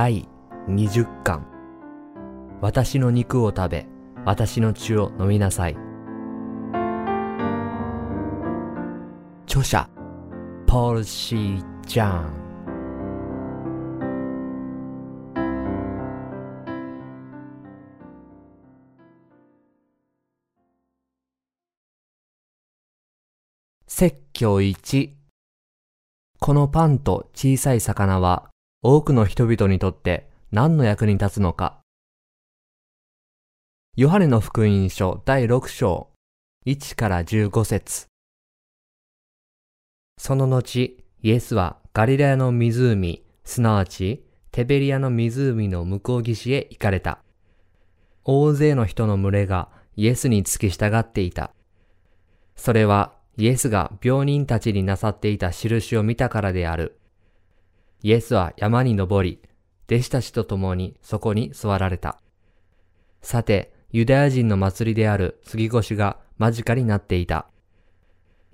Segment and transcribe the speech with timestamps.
[0.00, 0.28] 第
[0.68, 1.44] 20巻
[2.60, 3.86] 私の肉を食べ、
[4.24, 5.76] 私の血を飲みなさい。
[9.46, 9.90] 著者、
[10.68, 12.32] ポール・シー・ジャン。
[23.88, 25.10] 説教1
[26.38, 28.48] このパンと小さい魚は
[28.80, 31.80] 多くの人々にとって何の役に立つのか
[33.96, 36.10] ヨハネの福音書第6章
[36.64, 38.06] 1から15節
[40.16, 47.18] その後、イエスはガリラヤの湖、すなわちテベリアの湖の向こう岸へ行かれた。
[48.22, 51.50] 大勢の人の群れがイエスに付き従っていた。
[52.54, 57.00] それはイエスが病人たちになさっていた印を見たからである。
[58.02, 59.40] イエスは山に登り、
[59.90, 62.20] 弟子たちと共にそこに座られた。
[63.22, 67.46] さて、ユダヤ人の祭りである杉越が間近になっていた。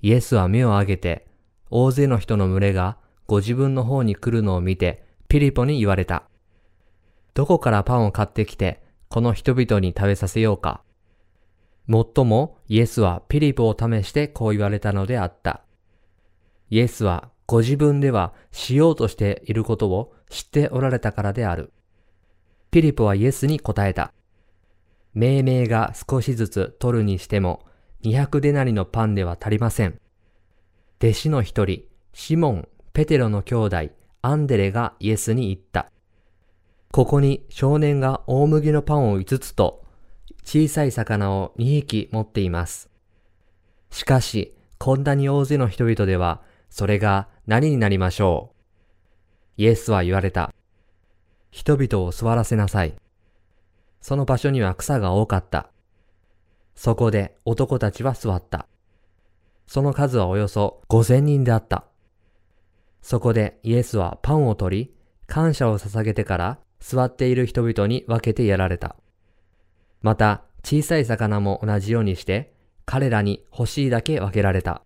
[0.00, 1.26] イエスは目を上げて、
[1.70, 6.24] 大勢の人の群れがご自分の方に来るのを見て、ピリポに言われた。
[7.34, 10.82] どこからパンを買ってきて、この人々に食べさせようか。
[11.86, 15.62] もっともイエスはピリポを試してこう言われたのであった。
[16.70, 21.72] イエスはご自分ではしようとしていることを知っておられたからである。
[22.70, 24.12] ピリポはイエスに答えた。
[25.12, 27.64] 命名が少しずつ取るにしても
[28.02, 30.00] 200デナリのパンでは足りません。
[31.02, 33.76] 弟子の一人、シモン、ペテロの兄弟、
[34.22, 35.90] アンデレがイエスに言った。
[36.90, 39.84] ここに少年が大麦のパンを5つと
[40.44, 42.90] 小さい魚を2匹持っています。
[43.90, 46.42] しかし、こんなに大勢の人々では、
[46.74, 48.50] それが何になりましょ
[49.56, 49.62] う？
[49.62, 50.52] イエスは言われた。
[51.52, 52.96] 人々を座らせなさい。
[54.00, 55.70] その場所には草が多かった。
[56.74, 58.66] そこで男たちは座った。
[59.68, 61.84] その数はおよそ5000人であった。
[63.02, 64.94] そこでイエスはパンを取り、
[65.28, 68.96] 感謝を捧げてから座っている人々に分けてやられた。
[70.02, 72.52] また、小さい魚も同じようにして、
[72.84, 74.82] 彼らに欲しいだけ分けられた。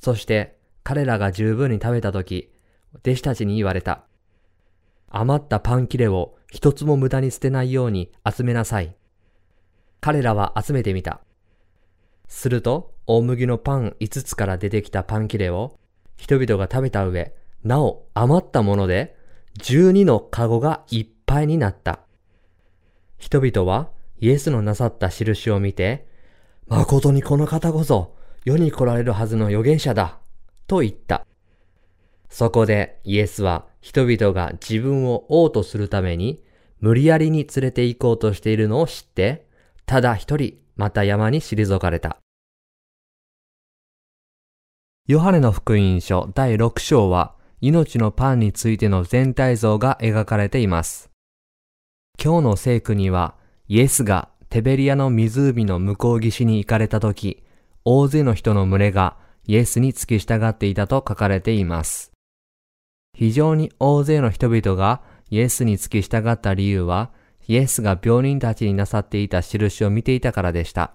[0.00, 2.50] そして、彼らが十分に食べたとき、
[2.96, 4.04] 弟子たちに言われた。
[5.10, 8.94] 余ったパン切れを一つも無駄に捨てないように集めなさい。
[10.00, 11.20] 彼らは集めてみた。
[12.28, 15.78] すると、大麦のパン5つから出てきたパン切れを
[16.18, 17.34] 人々が食べた上、
[17.64, 19.16] なお余ったもので
[19.60, 22.00] 12のカゴがいっぱいになった。
[23.16, 23.90] 人々は
[24.20, 26.06] イエスのなさった印を見て、
[26.66, 30.17] 誠にこの方こそ世に来られるはずの預言者だ、
[30.68, 31.26] と言った。
[32.28, 36.44] そこでイエスは人々が自分を王とするために
[36.80, 39.46] 無理やりに連れて行こうとしているのを知って、
[39.86, 42.18] ただ一人また山に退かれた。
[45.06, 51.10] ヨハネの福音書第6章は命のパンについての全体像が描かれています。
[52.22, 53.36] 今日の聖句には
[53.68, 57.42] イエスがテベリアの湖の向こう岸に行かれた時、
[57.86, 59.16] 大勢の人の群れが
[59.48, 62.12] イエスに付き従っていたと書かれています。
[63.16, 65.00] 非常に大勢の人々が
[65.30, 67.10] イエスに付き従った理由は、
[67.46, 70.92] イエスが病人たちになさっていた印を見ていたからでした。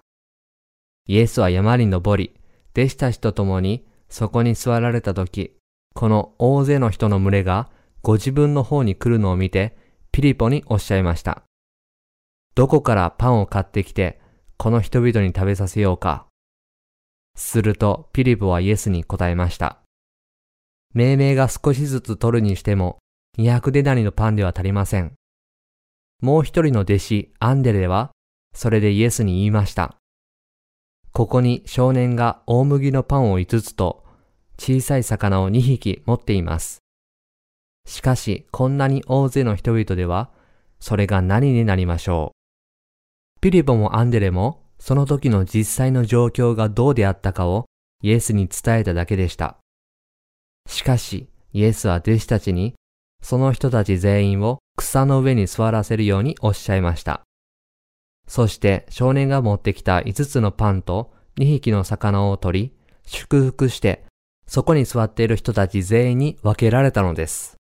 [1.07, 2.39] イエスは山に登り、
[2.77, 5.57] 弟子たちと共にそこに座られた時、
[5.95, 7.71] この大勢の人の群れが
[8.03, 9.75] ご自分の方に来るのを見て、
[10.11, 11.41] ピリポにおっしゃいました。
[12.53, 14.21] どこからパンを買ってきて、
[14.57, 16.27] この人々に食べさせようか。
[17.35, 19.79] すると、ピリポはイエスに答えました。
[20.93, 22.99] 命名が少しずつ取るにしても、
[23.37, 25.13] 200デナリのパンでは足りません。
[26.21, 28.11] もう一人の弟子、アンデレは、
[28.55, 29.95] それでイエスに言いました。
[31.11, 34.03] ここに少年が大麦のパンを5つと、
[34.59, 36.79] 小さい魚を2匹持っています。
[37.85, 40.31] しかし、こんなに大勢の人々では、
[40.79, 43.41] それが何になりましょう。
[43.41, 47.67] ピリポもアンデレもその時の実際の状況がどうであったかを
[48.01, 49.55] イエスに伝えただけでした。
[50.67, 52.73] しかし、イエスは弟子たちに、
[53.21, 57.21] その人たち全員を草の上に座らせるようにおっしゃいました。
[58.27, 62.73] そして少年が持ってきた5つのパンと2匹の魚を取り、
[63.05, 64.03] 祝福して、
[64.47, 67.55] そこに座っている人たち全員に分けられたのです。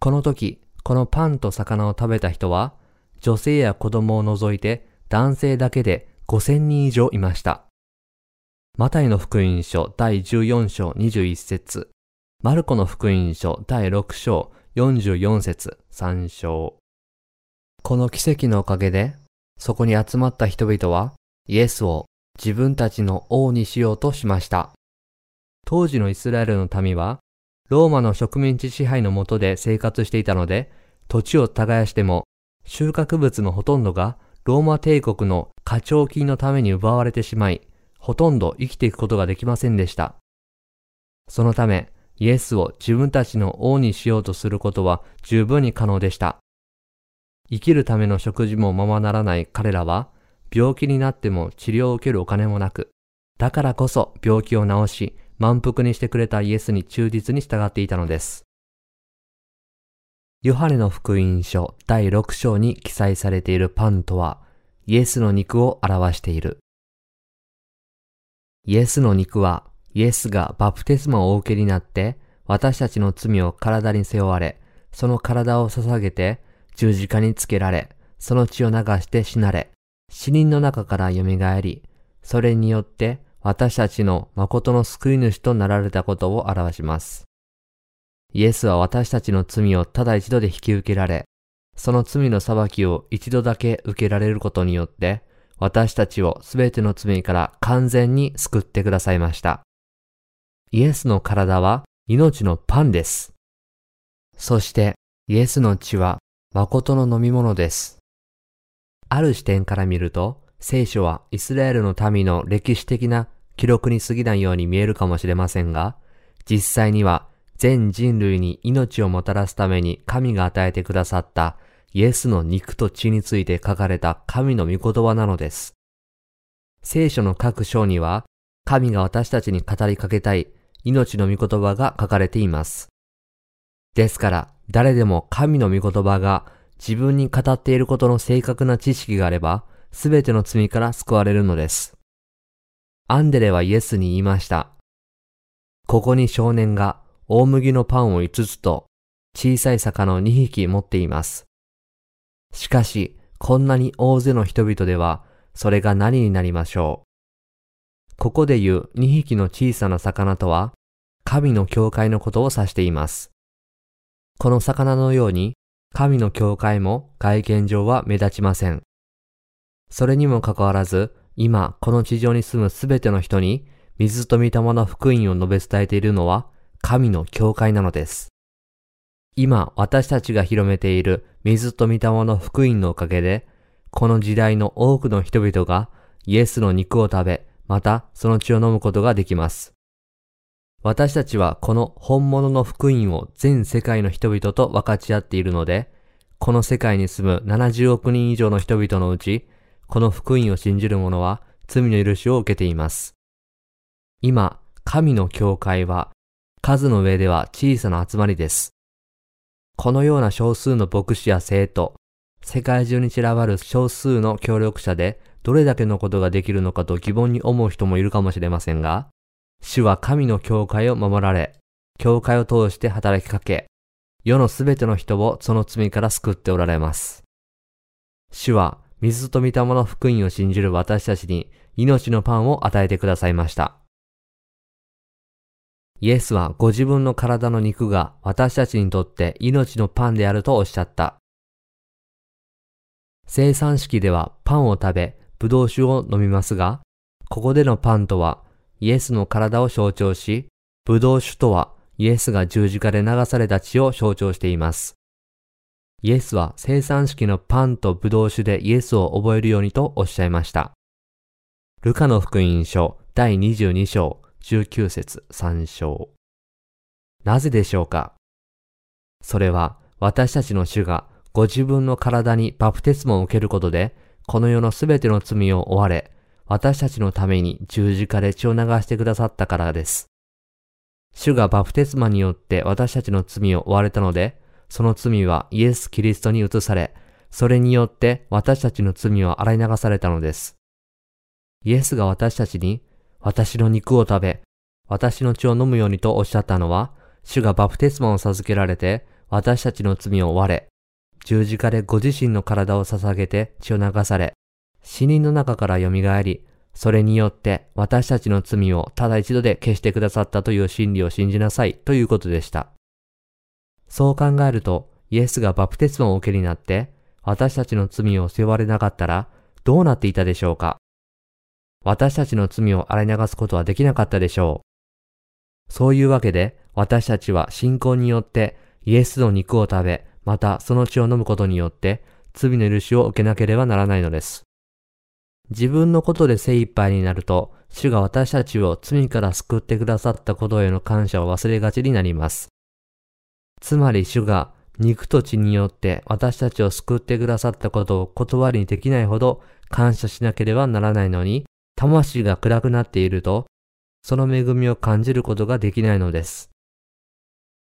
[0.00, 2.74] この時、このパンと魚を食べた人は、
[3.20, 7.64] 女性や子供を除いて男性だけで5000人以上いました。
[8.78, 11.90] マタイの福音書第14章21節
[12.40, 16.76] マルコの福音書第6章44節参照。
[17.82, 19.16] この奇跡のおかげで、
[19.58, 21.14] そこに集まった人々は、
[21.48, 22.06] イエスを
[22.38, 24.70] 自分たちの王にしようとしました。
[25.66, 27.18] 当時のイスラエルの民は、
[27.70, 30.70] ローマの植民地支配の下で生活していたので、
[31.08, 32.22] 土地を耕しても、
[32.64, 37.60] 収穫物のほとんどがローマ帝国の課徴金のために奪われてしまい、
[37.98, 40.14] ほとんど生きていくことができませんでした。
[41.28, 46.38] そのため、イエスを自分たちの王にしようとすることは十分に可能でした。
[47.50, 50.08] 生きるための食事もままならない彼らは、
[50.52, 52.90] 病気になっても治療を受けるお金もなく、
[53.38, 58.44] だからこそ病気を治し、満腹にしてくれたイエスに忠実に従っていたのです。
[60.42, 64.40] ヨハネの福音書第6章に記載されているパンとは、
[64.86, 66.60] イエスの肉を表している。
[68.64, 74.58] イエスの肉は、イエスがバプテスマをお受けになって、私たちの罪を体に背負われ、
[74.92, 76.40] その体を捧げて、
[76.74, 79.70] 十字架につけられ、その血を流して死なれ、
[80.08, 81.22] 死人の中から蘇
[81.60, 81.82] り、
[82.22, 87.29] それによって私たちの誠の救い主となられたことを表します。
[88.32, 91.24] イエスは私たちの罪をただ一度で引き受けられ、
[91.76, 95.22] その罪の裁きを一度だけ受けられることによって、
[95.58, 99.62] 私たちをすべての罪から完全に救ってくださいました。
[100.72, 103.32] イエスの体は命のパンです。
[104.36, 104.94] そして
[105.26, 106.18] イエスの血は
[106.54, 107.98] 誠の飲み物です。
[109.08, 115.96] ある視点から見ると、聖書はイスラエルの民の歴史的な記録に過ぎないように見えるかもしれませんが、
[116.48, 117.28] 実際には
[117.60, 121.58] 全人類に命をもたらすために神が与えてくださった
[121.92, 125.74] イエスの肉と血について書かれた神の御言葉なのです。
[126.82, 128.24] 聖書の各章には、
[128.64, 130.46] 神が私たちに語りかけたい
[130.84, 132.88] 命の御言葉が書かれています。
[133.94, 136.46] ですから、誰でも神の御言葉が
[136.78, 141.92] 自分に語っていることの正確な知識があれば、すべての罪から救われるのです。
[143.06, 144.70] アンデレはイエスに言いました。
[145.86, 148.86] ここに少年が大麦のパンを5つと
[149.36, 151.44] 小さい魚を2匹持っています。
[152.52, 155.22] しかし、こんなに大勢の人々では、
[155.54, 158.16] それが何になりましょう。
[158.16, 160.72] ここで言う2匹の小さな魚とは、
[161.22, 163.30] 神の教会のことを指しています。
[164.40, 165.54] この魚のように、
[165.94, 168.82] 神の教会も外見上は目立ちません。
[169.88, 173.68] それにもかかわらず、今この地上に住むすべての人に、
[173.98, 176.48] 水と御霊の福音を述べ伝えているのは、
[176.82, 178.28] 神の教会なのです。
[179.36, 183.46] 今私たちが広めている水と御霊の福音のおかげで、
[183.90, 185.88] この時代の多くの人々が
[186.26, 189.72] イエスの肉を食べ、またその血を飲むことができます。
[190.82, 195.92] 私たちはこの本物の福音を全世界の人々と分かち合っているので、
[196.38, 199.48] この世界に住む70億人以上の人々のうち、
[199.86, 203.14] この福音を信じる者は罪の許しを受けています。
[204.22, 206.10] 今、神の教会は
[206.62, 208.74] 数の上では小さな集まりです。
[209.76, 211.94] このような少数の牧師や生徒、
[212.42, 219.08] 世界中に散らばる少数の協力者でどれだけのことができるのかと疑問に思う人もいるかもしれませんが、
[219.62, 221.58] 主は神の教会を守られ、
[221.98, 223.66] 教会を通して働きかけ、
[224.22, 227.24] 世のすべての人をその罪から救っておられます。
[228.32, 233.79] 主は水と御霊の福音を信じる私たちに命のパンを与えてくださいました。
[236.02, 241.18] イエスはご自分の体の肉が私たちにとって命のパンであるとおっしゃった。
[243.26, 246.80] 生産式ではパンを食べ、ブドウ酒を飲みますが、
[247.28, 248.42] ここでのパンとは
[248.80, 250.48] イエスの体を象徴し、
[250.86, 254.94] ブドウ酒とはイエスが十字架で流された血を象徴しています。
[256.02, 260.72] イエスは生産式のパンとブドウ酒でイエスを覚えるようにとおっしゃいました。
[261.82, 266.08] ルカの福音書第22章19節3章。
[267.24, 268.14] なぜでしょうか？
[269.22, 273.94] それは私たちの主がご自分の体にバプテスマを受けることで、
[274.26, 276.10] この世のすべての罪を追われ、
[276.46, 280.06] 私たちのために十字架で血を流してくださったからです。
[281.14, 286.94] 主がバプテスマによって私たちの罪を追われたので、その罪はイエス・キリストに移され、
[287.30, 290.56] それによって私たちの罪を洗い流されたのです。
[291.64, 292.82] イエスが私たちに、
[293.20, 294.42] 私の肉を食べ、
[294.88, 300.68] 私の血を飲むようにとおっしゃったのは、主がバプテスマを授けられて、私たちの罪を追われ、
[301.24, 304.32] 十字架でご自身の体を捧げて血を流され、
[304.82, 305.90] 死人の中から蘇
[306.22, 312.68] り、それによって私たちの罪をただ一度で消してくださったという真理を信じなさいということでした。
[313.88, 319.28] そう考えると、イエスがバプテスマを受けになって、私たちの罪を背負われなかったら、
[319.64, 320.78] どうなっていたでしょうか？
[321.84, 324.62] 私たちの罪を洗い流すことはできなかったでしょ
[325.68, 325.72] う。
[325.72, 332.02] そういうわけで、私たちは信仰によってイエスの肉を食べ、またその血を飲むことによって
[332.34, 334.42] 罪の許しを受けなければならないのです。
[335.50, 342.48] 自分のことで精一杯になると、主が私たちを罪から救ってくださったことへの感謝を忘れがちになります。
[343.60, 351.44] つまり主が肉と血によって私たちを救ってくださったことを断りにできないほど感謝しなければならないのに、
[351.80, 353.46] 魂が暗くなっていると、
[354.02, 356.50] その恵みを感じることができないのです。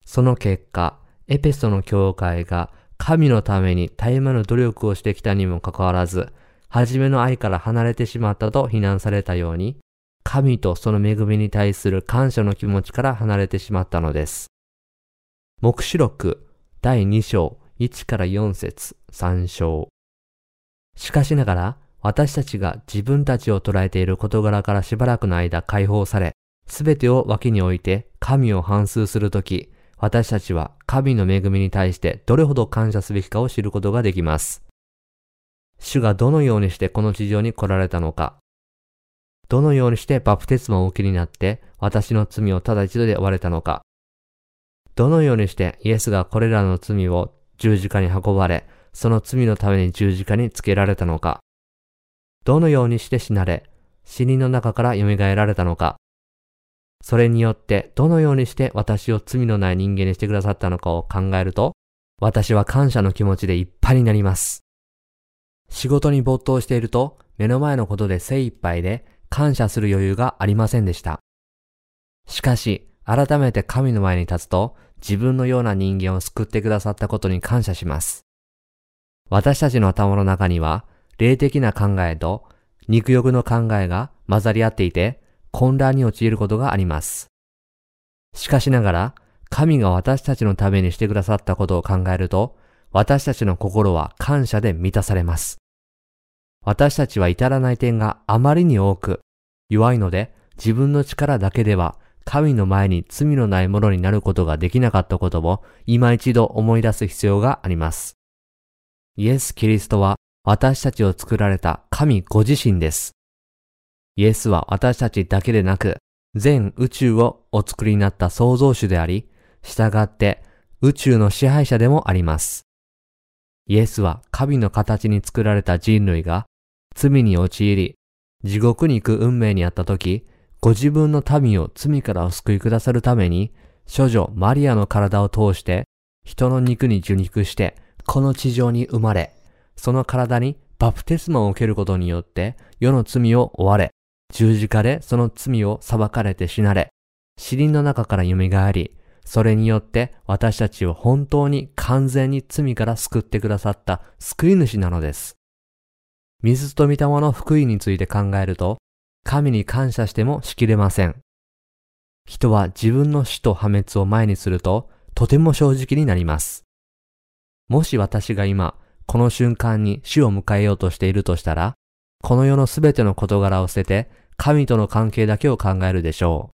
[0.06, 6.32] その結果、エペソの教会が神のために絶え間の努力をしてきたにもかかわらず、
[6.70, 9.80] 初めの愛から離れてしまったと非難されたように、
[10.24, 14.46] 神とその恵みに対する感謝の気持ちから離れてしまったのです。
[15.60, 16.48] 目視録
[16.82, 19.88] 第2章1から4節3章。
[20.96, 26.34] しかしながら、私たちが自分たちを捉えている事柄からしばらくの間解放され、
[26.68, 34.64] すべてを脇に置いて神を反数するとき、私たちは神の恵みに対してどれほど感謝すべきかを知ることができます。
[35.80, 38.36] 主がどのようにしてこの地上に来られたのか、
[39.48, 43.82] どのようにしてバプテスマをお受けになって私の罪をただ一度で終われたのか、
[44.96, 51.40] どのようにしてイエスがこれらの罪を十字架に運ばれ、その罪のために十字架につけられたのか、
[52.44, 53.70] どのようにして死なれ、
[54.06, 55.98] 死人の中から蘇られたのか、
[57.04, 61.74] それによってどのようにして私を罪のない人間にしてくださったのかを考えると、
[62.22, 64.64] 私は感謝の気持ちでいっぱいになります。
[65.70, 71.20] 仕事に没頭していると、目の前のことで精一杯で感謝する余裕がありませんでした。
[72.26, 78.22] しかし、改めて神の前に立つと、自分のような人間を救ってくださったことに感謝します。
[79.30, 80.86] 私たちの頭の中には、
[81.18, 82.44] 霊的な考えと
[82.88, 87.28] 肉欲の考えが混ざり合っていて、混乱に陥ることがあります。
[88.36, 89.16] しかしながら、
[89.50, 92.58] 神が私たちのためにしてくださったことを考えると、
[92.92, 95.58] 私たちの心は感謝で満たされます。
[96.66, 99.20] 私たちは至らない点があまりに多く、
[99.70, 108.16] 弱いので自分の力だけでは神の前に罪のないものになることができなかったことを今一度思い出す必要があります。
[109.18, 113.14] イエス・キリストは私たちを作られた神ご自身です。
[114.18, 116.00] イエスは私たちだけでなく、
[116.36, 119.30] 全宇宙をお作りになった創造主であり、
[119.62, 120.44] 従って
[120.82, 122.64] 宇宙の支配者でもあります。
[123.68, 126.46] イエスは神の形に作られた人類が
[126.94, 127.96] 罪に陥り、
[128.44, 130.28] 地獄に行く運命にあった時、
[130.60, 133.54] ご自分の民を罪からお救いくださるために、
[133.86, 135.86] 処女マリアの体を通して、
[136.26, 139.34] 人の肉に受肉して、この地上に生まれ、
[139.76, 143.92] その体にバプテスマを受けることによって、世の罪を追われ、
[144.34, 146.90] 十字架でその罪を裁かれて死なれ、
[147.38, 148.36] 死人の中から蘇
[148.72, 155.38] り、それによって私たちを本当に完全に罪から救ってくださった救い主なのです。
[156.42, 158.78] 水と御霊の福音について考えると、
[159.24, 161.16] 神に感謝してもしきれません。
[162.26, 166.64] 人は自分の死と破滅を前にすると、とても正直になります。
[167.70, 168.76] もし私が今、
[169.14, 171.76] この瞬間に死を迎えようとしているとしたら、
[172.24, 176.50] この世のすべての事柄を捨てて、神との関係だけを考えるでしょ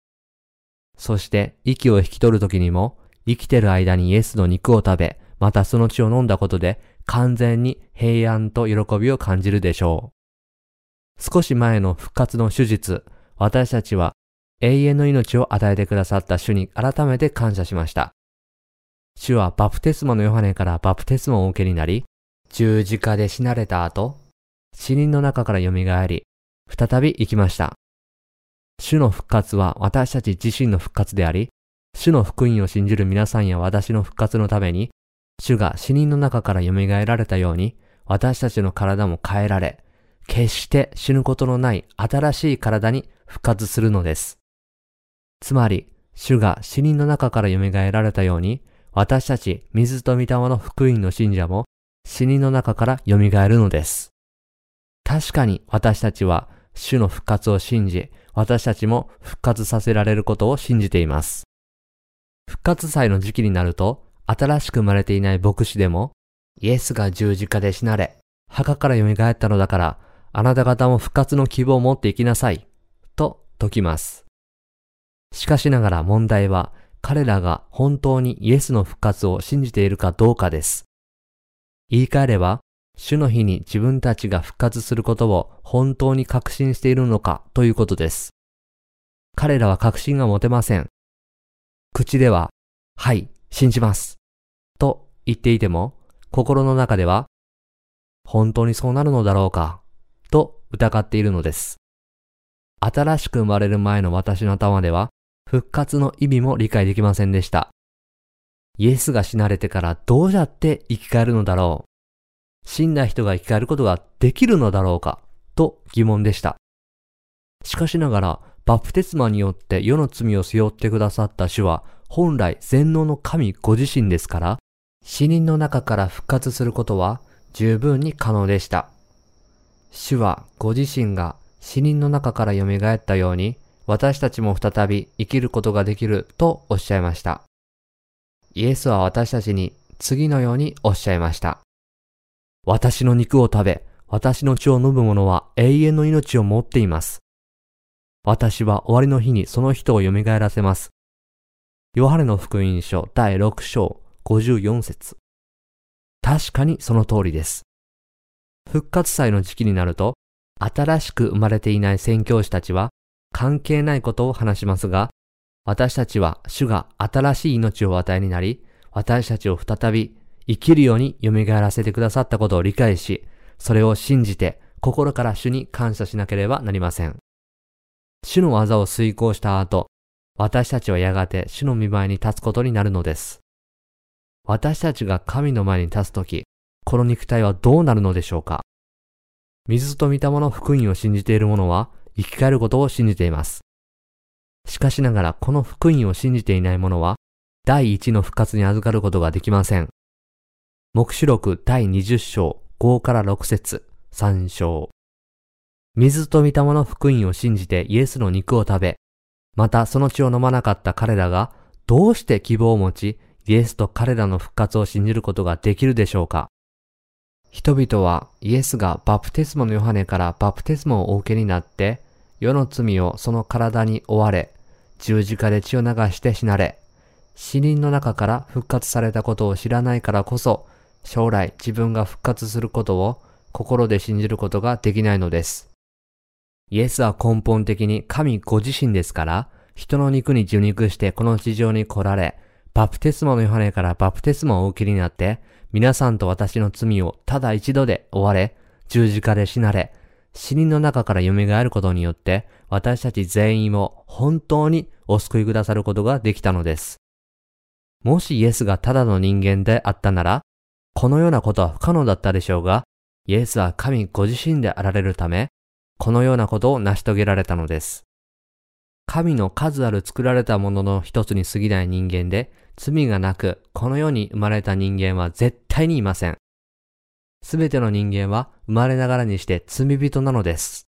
[0.98, 1.02] う。
[1.02, 2.98] そして息を引き取る時にも、
[3.28, 10.14] 生きてる間にイエスの肉を食べ、またその血を飲んだことで完全に平安と喜びを感じるでしょ
[11.20, 11.22] う。
[11.22, 13.04] 少し前の復活の手術、
[13.36, 14.14] 私たちは
[14.62, 18.14] 永遠の命を与えてくださった主に改めて感謝しました。
[19.18, 22.06] 主はバプテスマのヨハネからバプテスマをお受けになり、
[22.58, 24.16] 十字架で死なれた後、
[24.74, 25.72] 死人の中から蘇
[26.08, 26.24] り、
[26.70, 27.74] 再び生きました。
[28.82, 31.50] 主の復活は私たち自身の復活であり、
[31.98, 34.90] 主の福音を信じる皆さんや私の復活のために、
[35.42, 39.84] 主が死人の中から蘇られたように、私たちの体も変えられ、
[40.26, 44.38] 決して死ぬことのない新しい体に復活するのです。
[45.42, 47.58] つまり、主が死人の中から蘇
[47.92, 51.66] られたように、私たち水と御霊の福音の信者も
[52.06, 54.12] 死人の中から蘇るのです。
[55.04, 61.44] 確かに私たちは主の復活を信じ、私たちも復活させられることを信じています。
[62.50, 66.12] 復活祭の時期になると、新しく生まれていない牧師でも、
[66.62, 68.18] イエスが十字架で死なれ、
[68.50, 70.00] 墓から蘇ったのだから、
[70.32, 72.68] あなた方も復活の希望を持っていきなさい、
[73.16, 74.26] と説きます。
[75.34, 80.86] しかしながら問題は、彼らが本当にイエスの復活を信じているかどうかです。
[81.90, 82.62] 言い換えれば、
[82.98, 88.32] 主の日に自分たちが復活することを本当に確信しているのかということです。
[89.36, 90.88] 彼らは確信が持てません。
[91.94, 92.50] 口では、
[92.98, 94.16] はい、信じます。
[94.80, 95.94] と言っていても、
[96.32, 97.28] 心の中では、
[98.26, 99.82] 本当にそうなるのだろうか、
[100.32, 101.78] と疑っているのです。
[102.80, 105.10] 新しく生まれる前の私の頭では、
[105.50, 107.75] 復活の意味も理解できませんでした。
[108.78, 111.96] イエスが死なれてからどうやって生き返るのだろう
[112.66, 115.20] 死んだ人が生き返ることができるのだろうか
[115.56, 116.58] と疑問でした。
[117.64, 124.60] しかしながら、バプテスマによって世の罪を背負ってくださった主は、本来全能の神ご自身ですから、
[125.04, 127.22] 死人の中から復活することは
[127.54, 128.90] 十分に可能でした。
[129.92, 137.44] 主はご自身が死人の中から蘇ったように、私たちも再び生きることができるとおっしゃいました。
[138.58, 141.60] イエスは私たちに次のようにおっしゃいました。
[142.66, 147.20] 私の肉を食べ、私の血を飲む者は永遠の命を持っています。
[148.24, 150.92] 私は終わりの日にその人を蘇らせます。
[151.96, 155.18] ヨハネの福音書第6章54節
[156.22, 157.64] 確かにその通りです。
[158.72, 160.14] 復活祭の時期になると、
[160.60, 162.90] 新しく生まれていない宣教師たちは
[163.34, 165.10] 関係ないことを話しますが、
[165.66, 170.16] 私たちは主が新しい命を与えになり、私たちを再び
[170.48, 173.26] 生きるように蘇らせてくださったことを理解し、
[173.58, 177.18] それを信じて心から主に感謝しなければなりません。
[178.24, 179.88] 主の技を遂行した後、
[180.38, 183.40] 私たちはやがて主の見舞いに立つことになるのです。
[184.48, 186.44] 私たちが神の前に立つとき、
[186.86, 188.62] この肉体はどうなるのでしょうか
[189.68, 193.65] 水と御霊の福音を信じている者は生き返ることを信じています。
[194.66, 197.16] しかしながらこの福音を信じていない者は
[197.66, 199.90] 第一の復活に預かることができません。
[200.94, 204.90] 目視録第20章5から6節3章。
[205.96, 208.96] 水と御霊の福音を信じてイエスの肉を食べ、
[209.56, 211.52] またその血を飲まなかった彼らが
[211.88, 216.50] どうして希望を持ち、イエスと彼らの復活を信じることができるでしょうか
[217.52, 222.02] 人々はイエスがバプテスモのヨハネからバプテスモをお受けになって、
[222.40, 224.52] 世の罪をその体に追われ、
[225.00, 226.80] 十字架で血を流して死なれ、
[227.36, 230.68] 死人の中から復活されたことを知らないからこそ、
[231.04, 235.70] 将来自分が復活することを心で信じることができないのです。
[236.72, 242.38] イエスは根本的に神ご自身ですから、人の肉に受肉してこの地上に来られ、
[242.74, 245.40] バプテスマのヨハネからバプテスマをお受けになって、
[245.72, 248.56] 皆さんと私の罪をただ一度で追われ、
[248.88, 249.94] 十字架で死なれ、
[250.36, 256.98] 死人の中から蘇ることによって、私たち全員を本当にお救いくださることができたのです。
[258.04, 260.42] もしイエスがただの人間であったなら、
[260.94, 262.84] このようなことは不可能だったでしょうが、
[263.28, 265.48] イエスは神ご自身であられるため、
[265.98, 268.04] このようなことを成し遂げられたのです。
[269.08, 276.38] 神の数ある作られたものの一つに過ぎない人間で、罪がなく、この世に生まれた人間は絶対にいません。
[277.46, 280.88] すべての人間は生まれながらにして罪人なのです。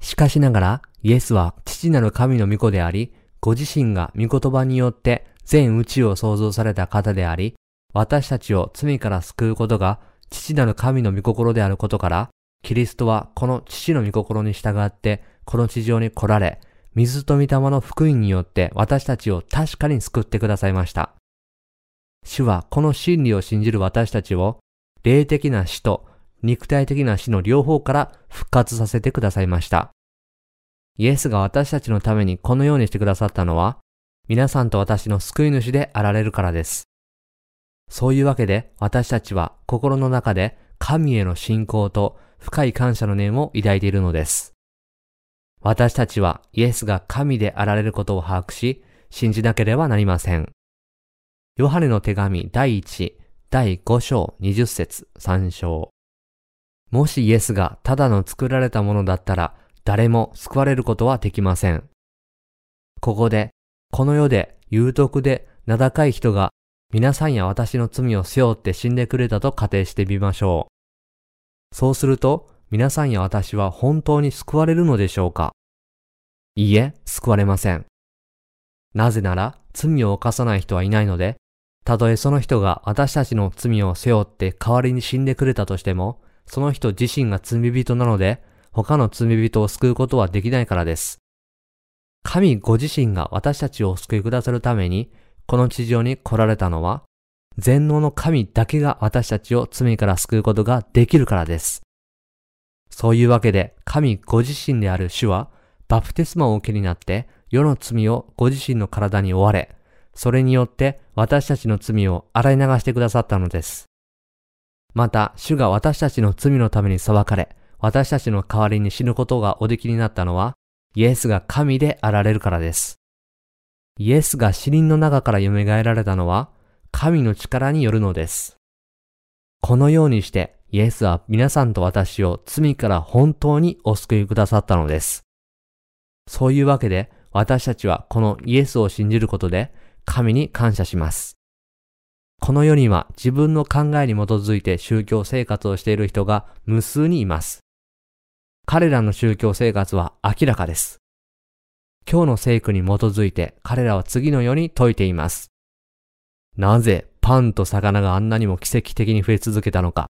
[0.00, 7.54] しかしながら、イエスは父なる神の御子であり、ご自身が御言葉によって全宇宙を創造された方であり、
[7.92, 12.30] 私たちを罪から救うことが父なる神の御心であることから、
[12.62, 16.62] キリストはこの父の御心に従ってこの地上に来られ、
[16.94, 21.12] 水と御霊の福音によって私たちを確かに救ってくださいました。
[22.24, 24.58] 主はこの真理を信じる私たちを、
[25.02, 26.06] 霊的な死と
[26.42, 29.90] 肉体的な死の両方から復活させてくださいました。
[30.98, 33.78] イエスが私たちのためにこのようにしてくださったのは、
[34.28, 36.84] 皆さんと私の救い主であられるからです。
[37.88, 44.52] そういうわけで私たちは心の中で神への信仰と深い感謝の念を抱いているのです。
[45.60, 50.50] 私たちはイエスが神であられることを把握し、信じなければなりません。
[51.56, 53.12] ヨハネの手紙第1、
[53.52, 55.90] 第5章20節3章。
[56.90, 61.84] もしイエスがただの作られたものだったら、誰も救われることはできません。
[63.02, 63.50] ここで、
[63.90, 66.48] この世で有徳で名高い人が
[66.94, 71.76] 皆さんや私の罪を背負って死んでくれたと仮定してみましょう。
[71.76, 75.52] そうすると、皆さんや私は本当に救われるのでしょうか
[76.54, 77.84] いいえ、救われません。
[78.94, 81.36] なぜなら、罪を犯さない人はいないので、
[81.84, 91.18] たとえその人が私たちの罪を背負って代わりに死んでくれたとしても、その人自身が罪人なので、他の罪人を救うことはできないからです。
[92.22, 95.10] 神ご自身が私たちを救いくださるために、
[95.46, 97.02] この地上に来られたのは、
[97.58, 101.82] 全能の神だけが私たちを罪から救うことができるからです。
[102.90, 105.50] そういうわけで、神ご自身である主は、
[105.88, 109.74] バプテスマを受けになって、世の罪をご自身の体に追われ、
[110.14, 113.86] それによって私たちの罪を洗い流してくださったのです。
[114.94, 120.54] また、主が私たちの罪のために裁かれ、私たちの代わりに死ぬことがおできになったのは、
[120.94, 122.96] イエスが神であられるからです。
[123.98, 126.50] イエスが死人の中から蘇られたのは、
[126.90, 128.56] 神の力によるのです。
[129.62, 135.22] このようにして、イエスは皆さんと私を罪から本当にお救いくださったのです。
[136.28, 139.72] そういうわけで、私たちはこのイエスを信じることで、
[140.04, 141.36] 神に感謝します。
[142.40, 147.60] この世には自分の考えに基づいて宗教生活をしている人が無数にいます。
[148.66, 150.98] 彼らの宗教生活は明らかです。
[152.10, 155.50] 今日の聖句に基づいて彼らは次のように説いています。
[156.56, 160.08] なぜパンと魚があんなにも奇跡的に増え続けたのか。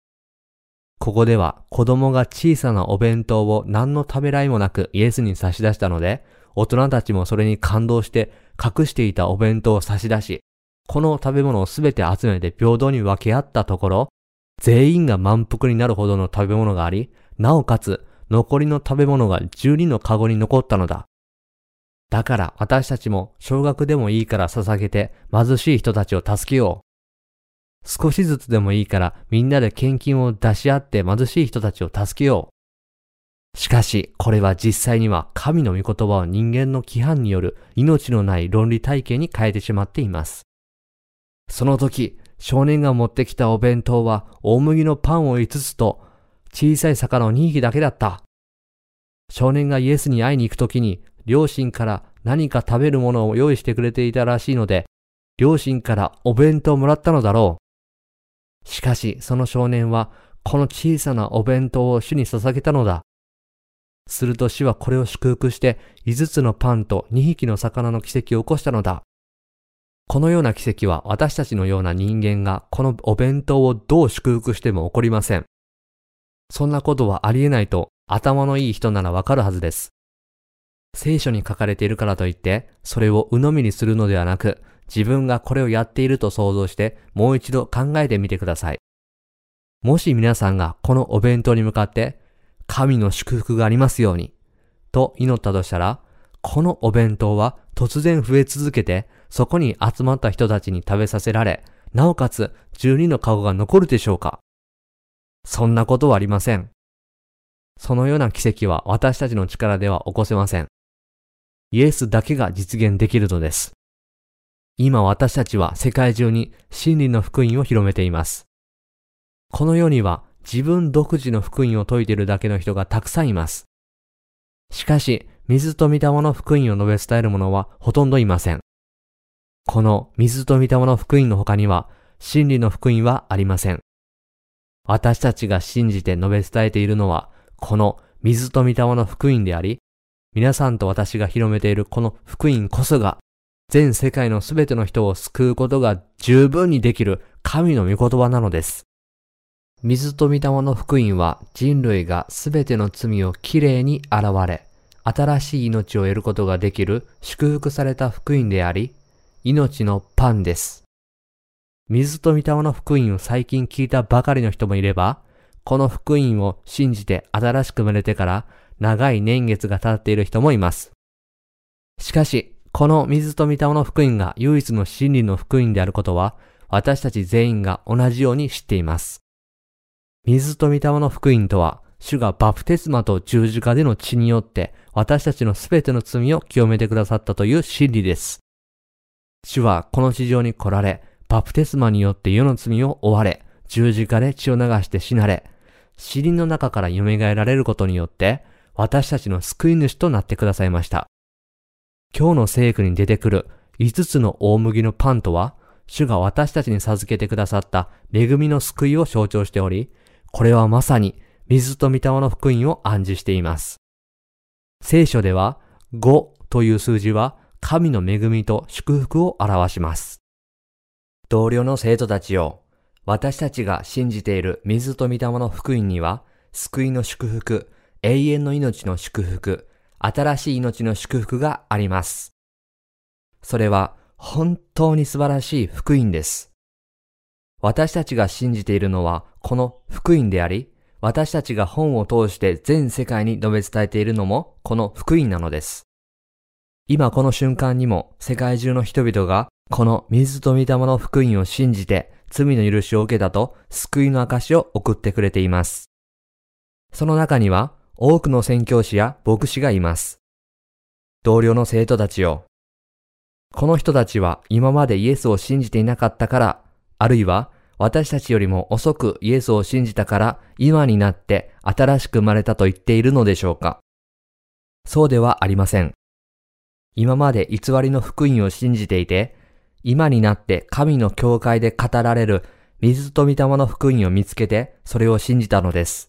[0.98, 6.24] ここでは子供が小さなお弁当を何のためらいもなくイエスに差し出したので、
[6.54, 10.40] 大人たちもそれに感動して隠していたお弁当を差し出し、
[10.86, 14.08] この食べ物をすべて集めて平等に分け合ったところ、
[14.60, 21.06] 全員が満腹になるほどの食べ物があり、なおかつ残りの食べ物が12のカゴに残ったのだ。
[22.10, 26.88] だから私たちも少額でもいいから捧げて貧しい人たちを助けよう。
[27.88, 32.57] 少しずつでもいいからみんなで献金を出し合って貧しい人たちを助けよう。
[33.58, 40.42] しかし、これは実際には神の御言葉を人間の規範による命のない論理体系に変えてしまっています。
[41.50, 46.00] その時、少年が持ってきたお弁当は大麦のパンを5つと
[46.52, 48.22] 小さい魚を2匹だけだった。
[49.28, 54.86] 少年がイエスに会いに行く時に両親から何か食べるものを用意してくれていたらしいので、
[55.36, 57.58] 両親からお弁当をもらったのだろ
[58.64, 58.68] う。
[58.68, 60.12] しかし、その少年は
[60.44, 63.02] この小さなお弁当を主に捧げたのだ。
[64.08, 69.02] すると主はこれを祝福して5つのパンと2匹の魚の奇跡を起こしたのだ。
[70.08, 75.44] このような奇跡は私たちのような人間がこのお弁当をどう祝福しても起こりません。
[76.50, 79.90] そんなことはありえないと頭のいい人ならわかるはずです。
[80.96, 88.78] 聖書に書かれているからといって、それを鵜呑みにするのではなく、自分がこれをやっていると想像してもう一度考えてみてください。
[89.82, 92.18] もし皆さんがこのお弁当に向かって、
[92.68, 94.32] 神の祝福がありますように、
[94.92, 96.00] と祈ったとしたら、
[96.40, 104.38] このお弁当は突然増え続けて、そこに集まった人たちに食べさせられ、なおかつ12の籠が残るでしょうか
[105.44, 106.70] そんなことはありません。
[107.78, 110.68] そのような奇跡は私たちの力では起こせません。
[111.70, 113.72] イエスだけが実現できるのです。
[114.76, 118.46] 今私たちは世界中に真理の福音を広めています。
[119.50, 123.66] この世には自分独自の福音を説いているだけの人がたくさんいます。
[124.72, 128.60] しかし、水と御霊の福音を述べ伝える者はほとんどいません。
[129.66, 133.80] この水と御霊の福音の他には、真理の福音はありません。
[134.84, 139.80] 私たちが信じて述べ伝えているのは、この水と御霊の福音であり、
[140.34, 143.18] 皆さんと私が広めているこの福音こそが、
[143.70, 148.87] 全世界のすべての人を救うことが十分にできる神の御言葉なのです。
[149.84, 154.66] 水と御霊の福音は人類がすべての罪をきれいに現れ、
[155.04, 158.92] 新しい命を得ることができる祝福された福音であり、
[159.44, 160.82] 命のパンです。
[161.88, 165.20] 水と御霊の福音を最近聞いたばかりの人もいれば、
[165.62, 168.46] この福音を信じて新しく生まれてから
[168.80, 170.90] 長い年月が経っている人もいます。
[172.00, 176.34] しかし、この水と御霊の福音が唯一の真理の福音であることは、
[176.68, 179.22] 私たち全員が同じように知っています。
[180.26, 188.40] 水と御霊の福音とは、主がバプテスマと十字架での血によって私たちのすべての罪を清めてくださったという真理です。
[189.44, 195.44] 主はこの地上に来られ、バプテスマによって世の罪を追われ、十字架で血を流して死なれ、
[195.96, 201.08] 死人の中から蘇られることによって、私たちの救い主となってくださいました。
[202.16, 203.48] 今日の聖句に出てくる
[203.80, 205.54] 5つの大麦のパンとは、
[205.86, 209.90] 主が私たちに授けてくださった恵みの救いを象徴しており、
[210.32, 213.78] これはまさに水と御霊の福音を暗示しています。
[214.82, 215.58] 聖書では
[215.94, 220.20] 5という数字は神の恵みと祝福を表します。
[221.28, 222.62] 同僚の生徒たちよ、
[223.04, 227.70] 私たちが信じている水と御霊の福音には、救いの祝福、
[228.02, 232.32] 永遠の命の祝福、新しい命の祝福があります。
[233.42, 236.50] それは本当に素晴らしい福音です。
[237.60, 245.82] 私たちが信じているのはこの福音であり、私たちが本を通して全世界に述べ伝えているのもこの福音なのです。
[246.86, 255.90] 今この瞬間にも世界中の人々がこの水と御霊の福音を信じて罪の許しを受けたと救いの証を送ってくれています。
[256.92, 260.20] その中には多くの宣教師や牧師がいます。
[261.24, 262.44] 同僚の生徒たちよ。
[263.52, 266.62] この人たちは今までイエスを信じていなかったから、
[266.98, 273.80] あるいは私たちよりも遅くイエスを信じたから今になって新しく生まれたと言っているのでしょうか
[274.84, 275.92] そうではありません。
[276.96, 279.36] 今まで偽りの福音を信じていて、
[279.84, 282.42] 今になって神の教会で語られる
[282.80, 286.08] 水と御霊の福音を見つけてそれを信じたのです。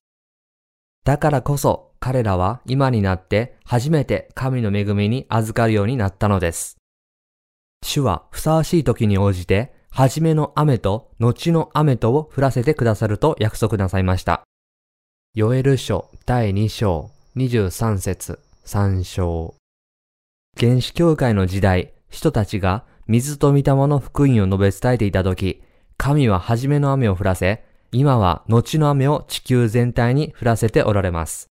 [1.04, 6.78] だからこそ彼らは今になって初めて神の恵みに預かるようになったのです。
[7.84, 14.44] 主はふさわしい時に応じて、初めの雨と後の雨とを降らせてくださると約束なさいました。
[15.36, 19.56] ヨエル書第2章23節3章
[20.60, 25.64] 原始教会の時代、人たちが水と御霊の福音を述べ伝えていた時、
[25.98, 31.48] 神は初めの雨を降らせ、今は後の雨を地球全体に降らせておられます。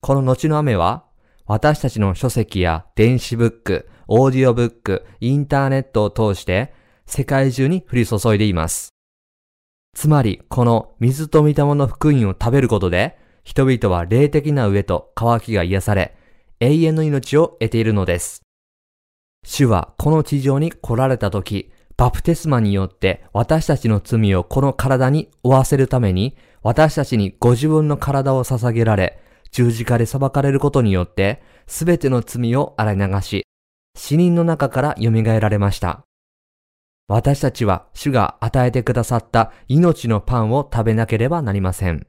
[0.00, 1.04] この後の雨は、
[1.46, 6.72] 私たちの書籍や電子ブック、オーディオブック、インターネットを通して
[7.08, 8.90] 世界中に降り注いでいます。
[9.96, 16.14] つまり、この水と御霊の福音を食べることで、人々は霊的な上と渇きが癒され、
[16.60, 18.42] 永遠の命を得ているのです。
[19.42, 29.18] 主はこの地上に来られた時、バプテスマによって私たちの罪をこの体に負わせるために、私たちにご自分の体を捧げられ、
[29.50, 33.46] 十字架で裁かれることによって、すべての罪を洗い流し、
[33.96, 36.04] 死人の中から蘇られました。
[37.08, 42.06] 私たちは主が与えてくださった命のパンを食べなければなりません。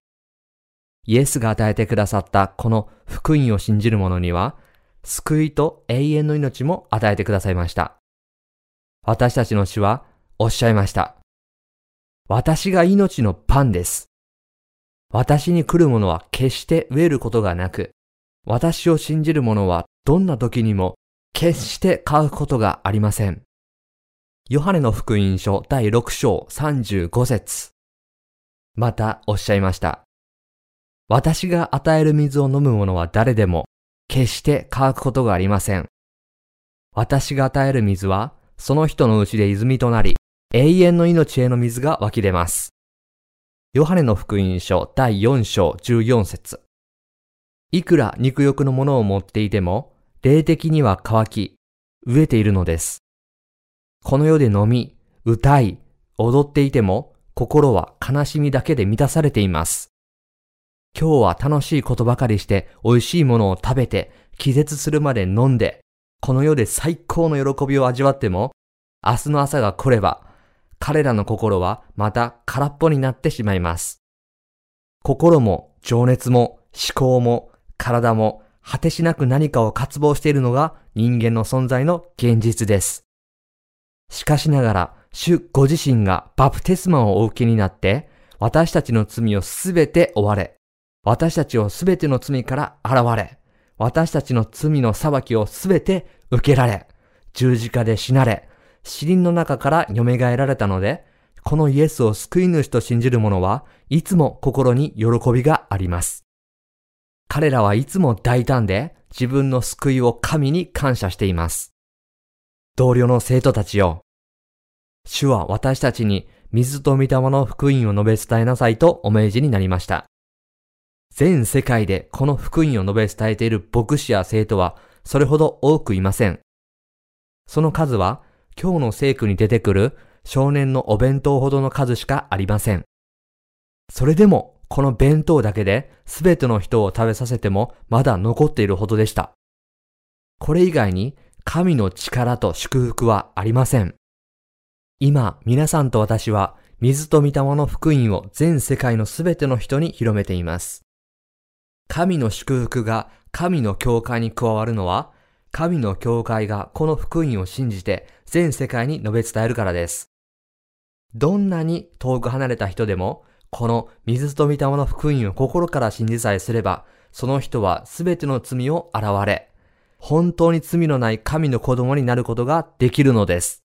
[1.08, 4.58] イエスが与えてくださったこの福音を信じる者には、
[5.04, 7.98] 救いと永遠の命も与えてくださいました。
[9.04, 10.04] 私たちの主は
[10.38, 11.16] おっしゃいました。
[12.28, 14.08] 私が命のパンです。
[15.12, 17.92] 私に来る者は決して飢えることがなく、
[18.46, 20.96] 私を信じる者はどんな時にも
[21.34, 23.42] 決して買うことがありません。
[24.52, 27.70] ヨハネの福音書第6章35節
[28.74, 30.02] またおっしゃいました。
[31.08, 33.66] 私が与える水を飲む者は誰でも
[34.08, 35.86] 決して乾くことがありません。
[36.96, 40.16] 私が与える水はその人のうちで泉となり
[40.52, 42.70] 永遠の命への水が湧き出ます。
[43.74, 46.60] ヨハネの福音書第4章14節
[47.72, 51.56] いくら肉欲のものを持っていても霊的には乾き、
[52.08, 53.04] 飢えているのです。
[54.04, 55.80] この世で飲み、歌い、
[56.18, 59.90] 踊っていても、心は悲しみだけで満たされています。
[61.00, 65.82] 今日は楽しいことばかりして美味しいものを食べて気絶するまで飲んで、
[66.22, 68.52] この世で最高の喜びを味わっても、
[69.06, 70.26] 明日の朝が来れば、
[70.80, 74.02] 彼らの心はまた空っぽになってしまいます。
[75.04, 83.09] 心も情熱も思考も体も果てしなく何かを渇望しているのが人間の存在の現実です。
[84.10, 90.56] しかしながら、主ご自身がバプテスマをお受けになって、私たちの罪をすべて追われ、
[91.04, 93.38] 私たちをすべての罪から現れ、
[93.78, 96.88] 私たちの罪の裁きをすべて受けられ、
[97.34, 98.50] 十字架で死なれ、
[98.84, 101.06] 死人の中から蘇られたので、
[101.44, 106.26] このイエスを救い主と信じる者はいつも心に喜びがあります。
[107.28, 111.74] 彼らはいつも大胆で自分の救いを神に感謝しています。
[112.80, 114.06] 同僚の生徒たちよ。
[115.06, 120.06] 主は私たちに水と御霊の福音を述べ伝えなさいとお命じになりました。
[121.14, 126.40] 全世界でこの福音を述べ伝えている牧師や生徒はそれほど多くいません。
[127.48, 128.22] その数は
[128.58, 132.86] 今日の聖句に出てくる少年のお弁当ほどの数しかありません。
[133.92, 139.34] それでもこの弁当だけで全ての人を食べさせてもまだ残っているほどでした。
[140.40, 141.18] これ以外に
[141.52, 143.96] 神の力と祝福はありません。
[145.00, 150.84] 今、皆さんと私は水と御霊の福音を全世界の全ての人に広めています。
[151.88, 155.12] 神の祝福が神の教会に加わるのは、
[155.50, 160.12] 神の教会がこの福音を信じて全世界に述べ伝えるからです。
[161.16, 169.50] どんなに遠く離れた人でもこの水と御霊の福音を心から信じさえすれば、その人はすべての罪を現れ、
[170.00, 173.64] 本当に罪のない神の子供になることができるのです。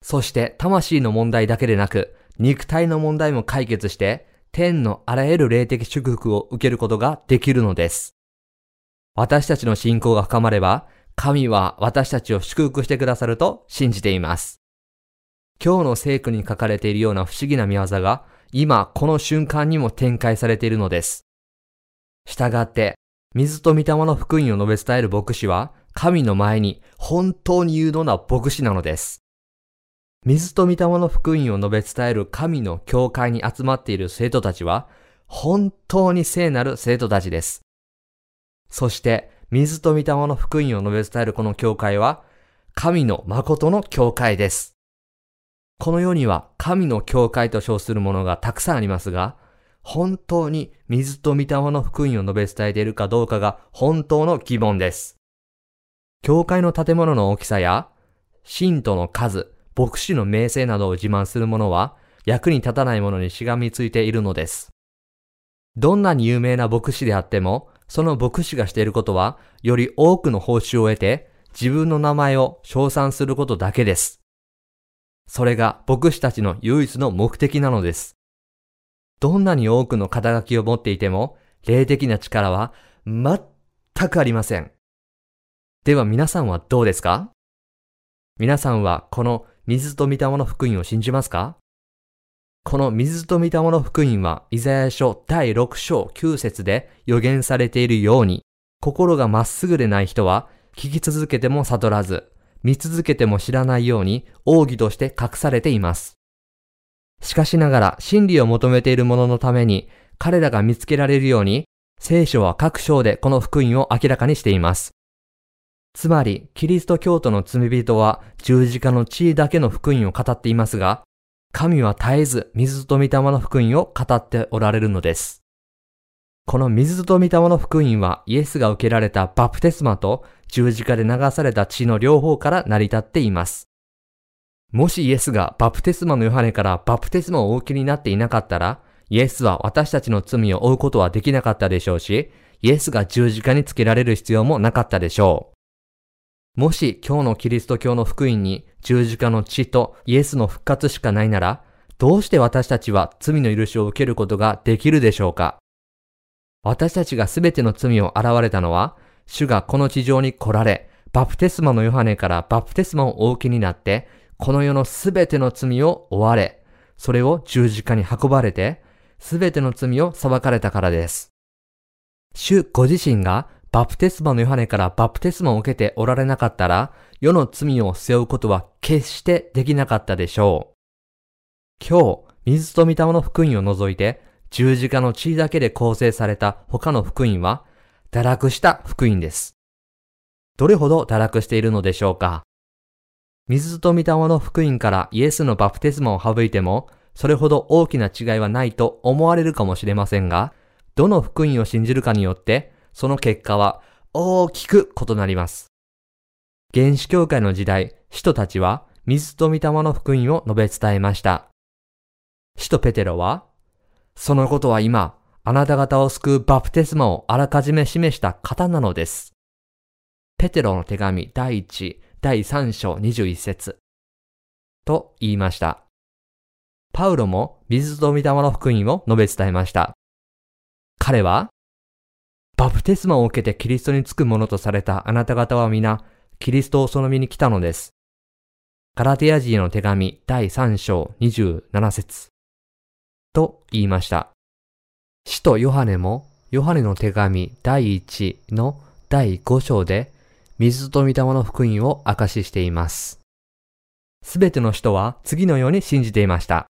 [0.00, 8.14] そして魂の問題だけでなく、肉体の問題も解決して、天のあらゆる霊的祝福を受けることができるのです。
[9.16, 14.60] 私たちの信仰が深まれば、神は私たちを祝福してくださると信じています。
[15.64, 21.26] 今日の聖句に書かれているような不思議な見業が、今この瞬間にも展開されているのです。
[22.26, 22.94] したがって、
[23.34, 29.24] 水と御霊の福音を述べ伝える牧師は、神の前に本当に有能な牧師なのです。
[30.24, 34.86] 水と御霊の福音を述べ伝える神の教会に集まっている生徒たちは、
[35.26, 37.62] 本当に聖なる生徒たちです。
[38.70, 42.22] そして、水と御霊の福音を述べ伝えるこの教会は、
[42.74, 44.76] 神の誠の教会です。
[45.80, 49.36] この世には神の教会と称するものがたくさんありますが、
[49.84, 55.16] 本当に水と御霊の福音を述べ伝えているかどうかが本当の疑問です。
[56.22, 57.88] 教会の建物の大きさや、
[58.44, 64.70] 信徒の数、牧師の名声などを自慢する者は、役に立たない者にしがみついているのです。
[65.76, 74.22] どんなに有名な牧師であっても、その牧師がしていることは、より多くの報酬を得て、自分の名前を称賛することだけです。
[75.26, 78.13] それが牧師たちの唯一の目的なのです。
[79.20, 82.72] どんなに多くの肩書きを持っていても、霊的な力は
[83.06, 83.38] 全
[84.08, 84.70] くありません。
[85.84, 87.30] では皆さんはどうですか？
[88.38, 91.56] 皆さんはこの水と御霊の福音を信じますか？
[92.64, 98.42] この水と御霊の福音は、イザヤ書第6章9節で予言されているように、
[98.80, 106.13] 心がまっすぐでない人は、聞き続けても悟らず、見続けても知らないように、奥義として隠されています。
[107.22, 111.64] しかしながら、真理を求めている者のために、彼らが見つけられるように、
[111.98, 114.90] 聖書は各章でこの福音を明らかにしています。
[115.94, 121.04] つまり、キリスト教徒の罪人は十字架の地位だけの福音を語っていますが、
[121.52, 125.44] 神は絶えず水と御霊の福音を語っておられるのです。
[126.46, 133.68] この水と御霊の福音はイエスが受けられたバプテスマと十字架で流された血の両方から成り立っています。
[134.74, 145.52] もしイエスがバプテスマのヨハネからバプテスマをお受けになっていなかったら、イエスは私たちの罪を負うことはできなかったでしょうし、イエスが十字架につけられる必要もなかったでしょ
[146.56, 146.60] う。
[146.60, 151.62] もし今日のキリスト教の福音に十字架の血とイエスの復活しかないなら、
[151.98, 155.56] どうして私たちは罪の許しを受けることができるでしょうか
[156.64, 166.64] 私たちが全ての罪を現れたのは、主がこの地上に来られ、バプテスマのヨハネからバプテスマをお受けになって、この世の全ての罪を追われ、
[166.96, 168.82] それを十字架に運ばれて、
[169.18, 171.30] 全ての罪を裁かれたからです。
[172.34, 180.74] 主ご自身がバプテスマのヨハネからバプテスマを受けておられなかったら、世の罪を背負うことは決してできなかったでしょ
[181.80, 181.86] う。
[181.88, 187.64] 今日、水と御霊の福音を除いて、十字架の血だけで構成された他の福音は、
[188.12, 189.56] 堕落した福音です。
[190.56, 192.44] どれほど堕落しているのでしょうか？
[193.46, 200.54] 水と御霊の福音からイエスのバプテスマを省いても、それほど大きな違いはないと思われるかもしれませんが、
[200.94, 203.82] どの福音を信じるかによって、その結果は
[204.14, 205.66] 大きく異なります。
[206.72, 211.48] 原始教会の時代、使徒たちは水と御霊の福音を述べ伝えました。
[212.56, 213.44] 使徒ペテロは、
[214.16, 219.34] そのことは今、あなた方を救うバプテスマをあらかじめ示した方なのです。
[220.38, 223.76] ペテロの手紙第1、第3章21節
[224.86, 225.82] と言いました。
[226.94, 229.92] パウロも水と御霊の福音を述べ伝えました。
[230.98, 231.50] 彼は、
[232.56, 236.02] バプテスマを受けてキリストにつくものとされたあなた方は皆、
[236.38, 237.90] キリストをその身に来たのです。
[238.96, 242.28] ガラテヤ人への手紙第3章27節
[243.34, 244.30] と言いました。
[245.26, 250.13] 使徒ヨハネも、ヨハネの手紙第1の第5章で、
[250.56, 253.18] 水と御霊の福音を明かししています。
[254.22, 256.66] すべての人は次のように信じていました。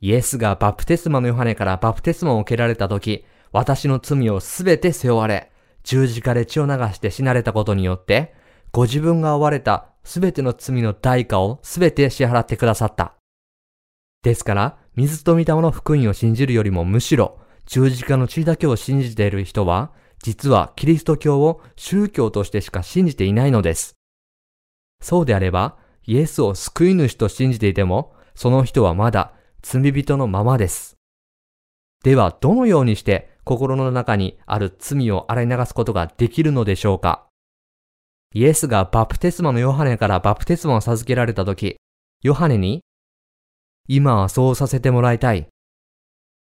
[0.00, 5.52] イエスがバプテスマのヨハネからバプテスマを受けられた時、私の罪をすべて背負われ、
[5.84, 8.34] 十字架で血を流して死なれたことによって、
[8.72, 13.14] ご自分が追われたすべての罪の代価をすべて支払ってくださった。
[14.24, 19.92] ですから、水と御霊の福音を信じるよりもむしろ、十字架の血だけを信じている人は、
[20.22, 23.96] 実はキリスト教を宗教としてしか信じていないのです。
[25.02, 30.96] そうであれば、イエスを救い主と信じていても、その人はまだ罪人のままです。
[32.04, 37.26] ではどのようにして心の中にある罪を洗い流すことができるのでしょうか？
[38.34, 41.76] イエスがバプテスマのヨハネからバプテスマを授けられたとき、
[42.22, 42.80] ヨハネに、
[43.88, 45.48] 今はそうさせてもらいたい。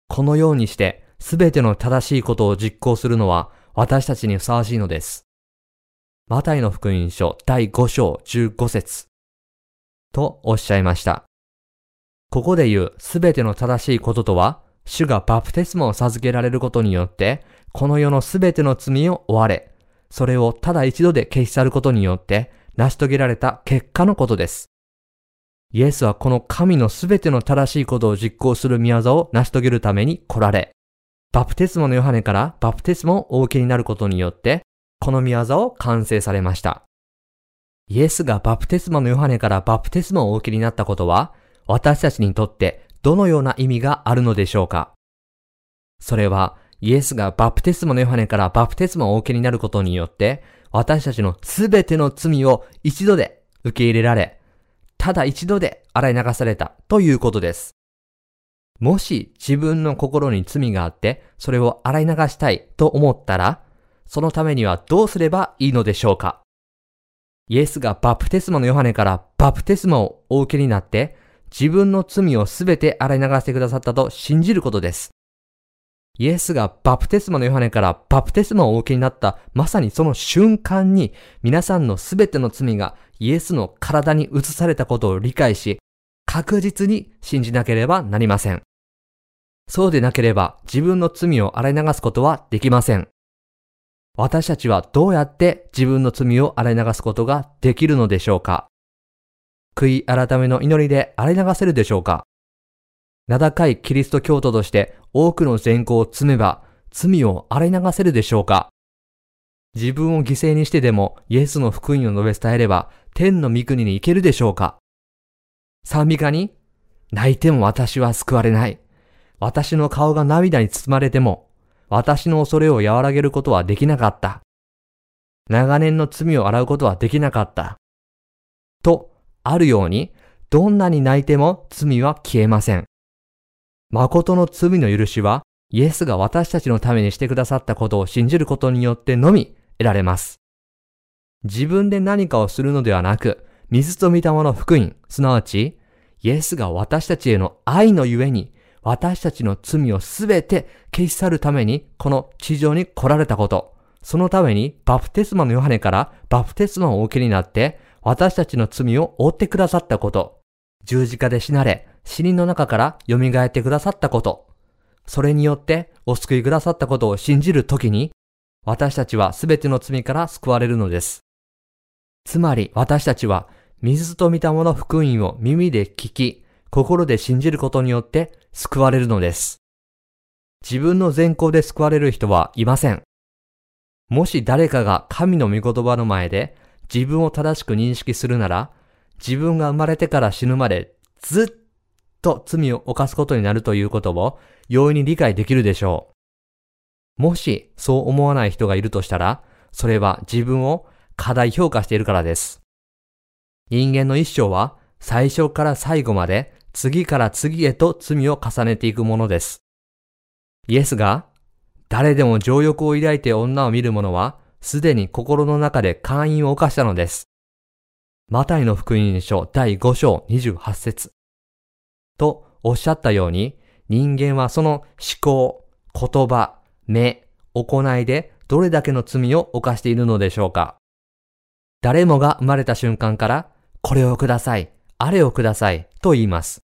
[0.09, 5.27] このようにしてすべての正しいことを実行するのは私たちにふさわしいのです。
[6.27, 9.05] マタイの福音書第5章15節
[10.11, 11.25] とおっしゃいました。
[12.31, 19.71] ここで言うすべての正しいこととは、主がバプテスマを授けられることによって、この世のすべての罪を追われ、
[20.09, 24.71] それをただ一度で消し去ることによって成し遂げられた結果のことです。
[25.71, 30.71] イエスはこの神のすべての正しいことを実行する宮業を成し遂げるために来られ、
[31.37, 34.63] バプテスマのヨハネからバプテスマをお受けになることによって、
[34.99, 36.81] この宮業を完成されました。
[37.87, 41.35] イエスがバプテスマのヨハネからバプテスマをお受けになったことは、
[41.67, 44.95] 私たちにとってどのような意味があるのでしょうか
[45.99, 54.39] それは、イエスがバプテスマのヨハネからバプテスマをお受けになることによって、私たちのすべての罪を一度で受け入れられ、
[54.97, 57.76] ただ一度で洗い流されたということです。
[58.79, 63.61] もし自分の心に罪があって、それを洗い流したいと思ったら、
[64.05, 66.41] そのためにはどうすればいいのでしょうか？
[67.49, 71.17] イエスがバプテスマのヨハネからバプテスマをお受けになって、
[71.49, 75.11] 自分の罪をすべて洗い流してくださったと信じることです。
[76.19, 81.13] イエスがバプテスマのヨハネからバプテスマをお受けになったまさにその瞬間に
[81.43, 85.79] 皆さんのすべての罪がイエスの体に移されたことを理解し
[86.25, 88.63] 確実に信じなければなりません。
[89.67, 93.07] そうでなければ自分の罪を洗い流すことはできません。
[94.17, 98.67] 私たちはどうやって自分の罪を洗い流すことができるのでしょうか
[99.75, 102.25] 悔い改めの祈りで洗い流せるでしょうか
[103.27, 108.69] 名高いキリスト教徒として多くの善行を積めば罪を洗い流せるでしょうか
[109.75, 114.79] 自分を犠牲にしてでもイエスの福音を述べ伝えれば天の御国に行けるでしょうか
[115.83, 116.55] 賛美歌に
[117.11, 118.79] 泣いても私は救われない。
[119.39, 121.47] 私の顔が涙に包まれても
[121.89, 124.41] 私の恐れを和らげることはできなかった。
[125.49, 127.77] 長年の罪を洗うことはできなかった。
[128.83, 129.11] と、
[129.43, 130.11] あるように、
[130.49, 132.85] どんなに泣いても罪は消えません。
[133.89, 140.39] 誠の罪の許しは、イエスが私たちのためにしてくださったことを信じることによってのみ得られます。
[141.43, 145.77] 自分で何かをするのではなく、水と御霊の福音、すなわち、
[146.21, 148.53] イエスが私たちへの愛のゆえに
[148.89, 150.65] 私たちの罪をすべて
[150.95, 153.75] 消し去るためにこの地上に来られたこと。
[154.01, 160.39] そのためにバプテスマのヨハネからバプテスマをお受けになって私たちの罪を負ってくださったこと。
[160.85, 164.47] 十字架で死なれ死人の中から蘇ってくださったこと。
[165.05, 168.13] それによってお救いくださったことを信じるときに
[168.65, 171.19] 私たちはすべての罪から救われるのです。
[172.23, 173.49] つまり私たちは
[173.81, 179.61] 水と見たもの福音を耳で聞き、心で信じることによって救われるのです。
[180.67, 183.03] 自分の善行で救われる人はいません。
[184.09, 186.57] もし誰かが神の御言葉の前で
[186.91, 188.71] 自分を正しく認識するなら、
[189.19, 191.47] 自分が生まれてから死ぬまでずっ
[192.23, 194.39] と罪を犯すことになるということを
[194.69, 196.15] 容易に理解できるでしょ
[197.19, 197.21] う。
[197.21, 202.63] もしそう思わない人がいるとしたら、それは自分を過大評価しているからです。
[203.69, 209.63] 人間の一生は最初から最後まで次から次へと罪を重ねていくものです。
[210.67, 211.25] イエスが、
[211.89, 217.29] 誰でも情欲を抱いて女を見る者は、すでに心の中で会員を犯したのです。
[218.29, 221.13] マタイの福音書第5章28節
[222.15, 223.57] とおっしゃったように、
[223.89, 224.85] 人間はその思
[225.19, 225.65] 考、
[225.99, 230.77] 言葉、目、行いでどれだけの罪を犯しているのでしょうか
[231.81, 233.49] 誰もが生まれた瞬間から、
[233.81, 234.69] これをください、
[234.99, 236.66] あれをくださいと言います。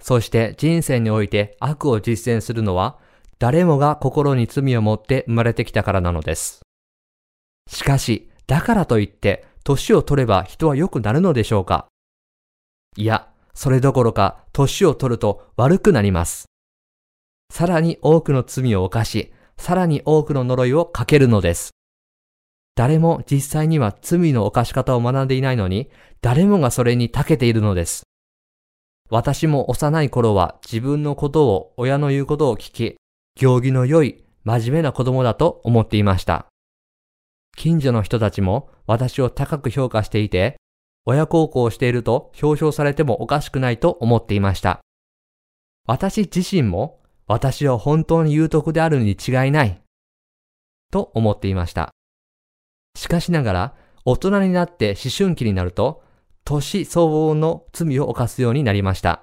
[0.00, 2.98] そして人生において悪を実践するのは
[3.38, 6.62] 誰もが心に罪を持って生まれてきたからなのです。
[7.68, 11.86] しかし、だからといって年を取れば人は良くなるのでしょうか？
[12.96, 16.46] いや、それどころか年を取ると悪くなります。
[17.52, 21.70] さらに多くの罪を犯し、さらに多くの呪いをかけるのです。
[22.74, 25.90] 誰も実際には罪の犯し方を学んでいないのに、
[26.22, 28.04] 誰もがそれに長けているのです。
[29.10, 32.96] 私も幼い頃は自分のことを親の言うことを聞き、
[33.36, 36.46] 行儀の良い真面目な子供だと思っていました。
[37.56, 40.56] 近所の人たちも私を高く評価していて、
[41.06, 44.80] 親孝行をしていると表彰されてもおかしくないと思っていました。
[45.86, 49.80] 私自身も私は本当に有徳であるに違いない。
[50.90, 51.90] と思っていました。
[52.94, 56.02] しかしながら、大人になって思春期になると、
[56.48, 59.22] 年相応の罪を犯すようになりました。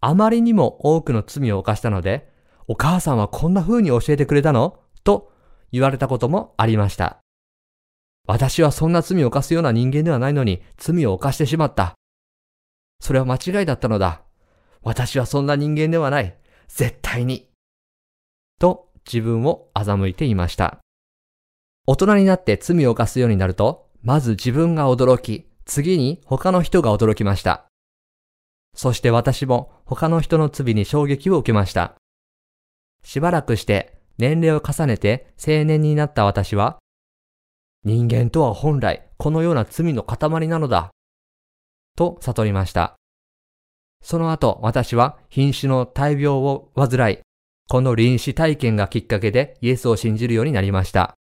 [0.00, 2.28] あまりにも多くの罪を犯したので、
[2.66, 4.80] お母さんはこんな風に教えてくれたの？
[5.04, 5.32] と
[5.70, 7.18] 言われたこともありました。
[8.26, 11.94] 私はそんな罪を犯すような人間ではないのに罪を犯してしまった。
[13.00, 14.22] それは間違いだったのだ。
[14.82, 16.36] 私はそんな人間ではない。
[16.66, 17.48] 絶対に。
[18.58, 20.78] と自分を欺いていました。
[21.86, 27.66] 大人になって罪を犯すようになると、まず自分が驚き、次に他の人が驚きました。
[28.74, 31.94] そして私も他の人の罪に衝撃を受けました。
[33.04, 36.78] しばらくして年齢を重ねて青年になった私は、
[37.84, 40.90] 人間とは本来このような罪の塊なのだ。
[41.96, 42.96] と悟りました。
[44.02, 47.18] その後私は瀕死の大病を患い、
[47.68, 51.14] この臨死体験がきっかけでイエスを信じるようになりました。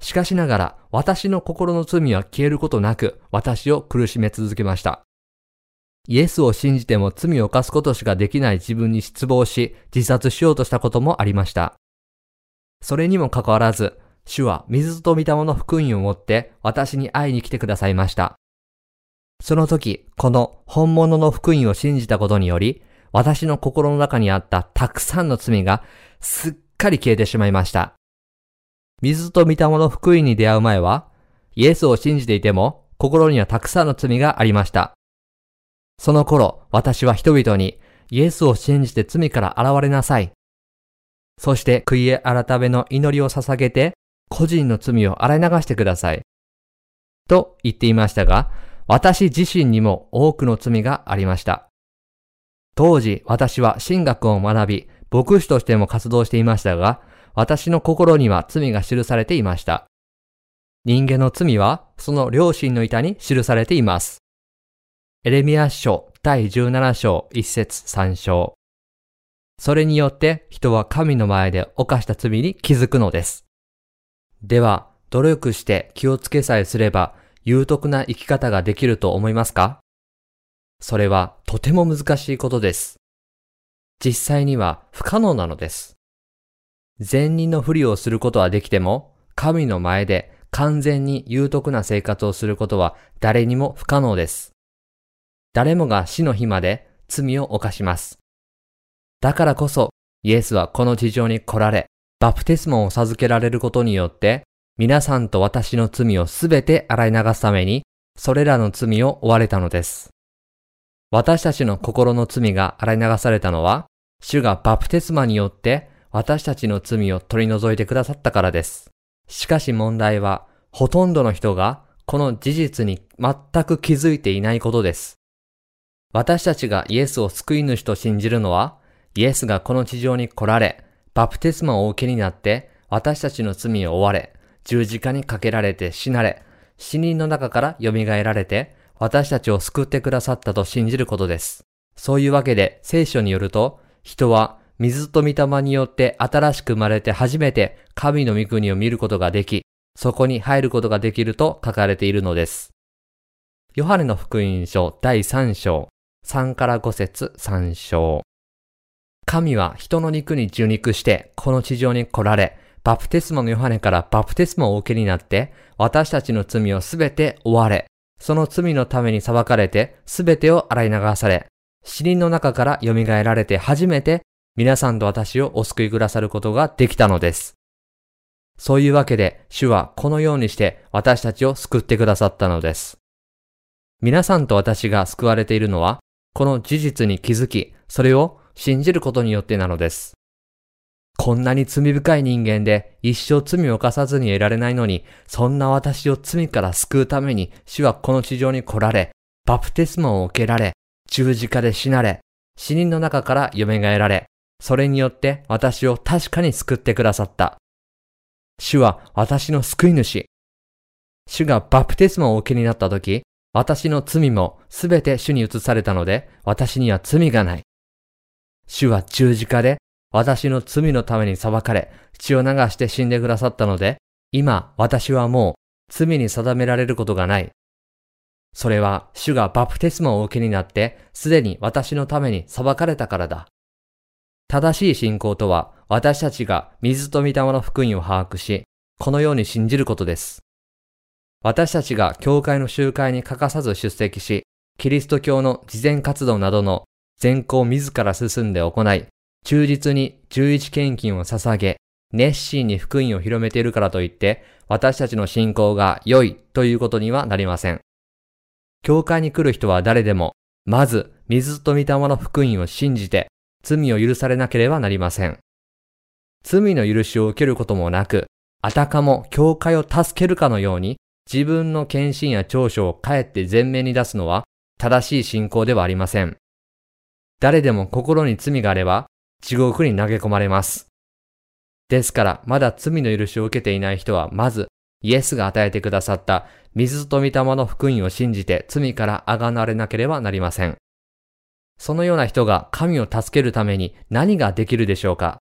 [0.00, 5.02] しかしながら私の心の罪は消えることなく私を苦しめ続けました。
[6.06, 11.74] イエスを信じても罪を犯すことしかできない自分に失望し自殺しようとしたこともありました。
[12.80, 18.36] それにもかかわらず主は水と御霊の福音を持って私に会いに来てくださいました。
[19.40, 22.82] その時、この本物の福音を信じたことにより、
[23.12, 25.82] 私の心の中にあったたくさんの罪が
[26.20, 27.97] すっかり消えてしまいました。
[29.00, 31.08] 水と御霊の福音に出会う前は、
[31.54, 34.94] イエスを信じていても、心にはたくさんの罪がありました。
[36.00, 37.78] その頃、私は人々に、
[38.10, 40.32] イエスを信じて罪から現れなさい。
[41.38, 43.94] そして悔い改めの祈りを捧げて、
[44.28, 46.22] 個人の罪を洗い流してください。
[47.28, 48.50] と言っていましたが、
[48.88, 51.68] 私自身にも多くの罪がありました。
[52.74, 57.00] 当時私は神学を学び、牧師としても活動していましたが、
[57.40, 59.86] 私の心には罪が記されていました。
[60.84, 64.18] 人間の罪はその良心の板に記されています。
[65.22, 68.54] エレミア書第17章1節3章。
[69.56, 73.44] それによって人は神の前で犯した罪に気づくのです。
[74.42, 77.14] では、努力して気をつけさえすれば、
[77.44, 79.78] 有徳な生き方ができると思いますか？
[80.80, 82.96] それはとても難しいことです。
[84.04, 85.97] 実際には不可能なのです。
[87.00, 94.52] 善人のふりをすることはできても、神の前で完全に有徳な生活をすることは誰にも不可能です。
[95.52, 98.18] 誰もが死の日まで罪を犯します。
[99.20, 99.90] だからこそ、
[100.24, 101.86] イエスはこの地上に来られ、
[102.18, 104.42] バプテスモを授けられることによって、
[104.76, 107.82] 皆さんと私の罪をすべて洗い流すために、
[108.16, 110.10] それらの罪を追われたのです。
[111.10, 113.86] 私たちの心の罪が洗い流されたのは、
[114.20, 118.90] 主がバプテスマによって私たちの罪を取り除いてくださったからです。
[119.28, 125.18] しかし問題は、ほとんどの人がこの事実に全く気づいていないことです。
[126.12, 128.78] 私たちがイエスを救い主と信じるのは、
[129.14, 130.82] イエスがこの地上に来られ、
[131.12, 134.32] バプテスマを受けになって、私たちの罪を追われ、
[134.64, 136.42] 十字架にかけられて死なれ、
[136.78, 141.64] 死人の中から蘇られて、私たちを救ってくださったと信じることです。
[141.96, 149.62] そういうわけで聖書によると、人は水と御霊によって新しく生まれて初めて神の御国を見ることができ、
[149.96, 152.70] そこに入ることができると書かれているのです。
[153.74, 155.88] ヨハネの福音書第3章、
[156.26, 158.22] 3から5節3章。
[159.26, 167.86] 神は人の肉に受肉してこの地上に来られ、バプテスマのヨハネからバプテスマをお受けになって、私たちの罪をすべて追われ、
[168.20, 171.46] その罪のために裁かれて、すべてを洗い流され、
[171.84, 174.22] 死人の中から蘇られて初めて、
[174.58, 177.54] 皆さんと私をお救いくださることができたのです。
[178.58, 182.98] そういうわけで、主はこのようにして私たちを救ってくださったのです。
[184.02, 186.00] 皆さんと私が救われているのは、
[186.34, 190.14] この事実に気づき、それを信じることによってなのです。
[191.16, 199.12] こんなに罪深い人間で一生罪を犯さずに得られないのに、そんな私を罪から救うために主はこの地上に来られ、
[199.46, 200.72] バプテスマを受けられ、
[201.08, 202.18] 十字架で死なれ、
[202.56, 204.26] 死人の中から蘇られ、
[204.60, 207.58] それによって私を確かに救ってくださった。
[208.60, 210.26] 主は私の救い主。
[211.28, 217.62] 主がバプテスマをお受けになった時、私の罪もすべて主に移されたので、私には罪がない。
[218.66, 219.78] 主は十字架で
[220.10, 223.98] 私の罪のために裁かれ、血を流して死んでくださったので、
[224.32, 225.54] 今私はもう
[225.92, 227.50] 罪に定められることがない。
[228.54, 233.46] それは主がバプテスマをお受けになって、すでに私のために裁かれたからだ。
[234.50, 238.64] 正しい信仰とは、私たちが水と御霊の福音を把握し、
[238.98, 240.40] このように信じることです。
[241.44, 244.44] 私たちが教会の集会に欠かさず出席し、
[244.78, 246.84] キリスト教の慈善活動などの
[247.18, 249.06] 善行を自ら進んで行い、
[249.44, 251.76] 忠実に十一献金を捧げ、
[252.14, 257.80] 熱心に福音を広めているからといって、私たちの信仰が良いということにはなりません。
[258.82, 260.32] 教会に来る人は誰でも、
[260.64, 263.28] まず水と御霊の福音を信じて、
[263.62, 265.38] 罪を許されなければなりません。
[266.44, 268.26] 罪の許しを受けることもなく、
[268.62, 270.96] あたかも教会を助けるかのように、
[271.30, 274.44] 自分の献身や長所をかえって前面に出すのは、
[274.78, 276.36] 正しい信仰ではありません。
[277.40, 279.06] 誰でも心に罪があれば、
[279.42, 280.88] 地獄に投げ込まれます。
[281.88, 284.68] ですから、まだ罪の許しを受けていない人は、まず、
[285.00, 290.76] イエスが与えてくださった水と御霊の福音を信じて罪からあがなれなければなりません。
[291.78, 295.38] そのような人が神を助けるために何ができるでしょうか？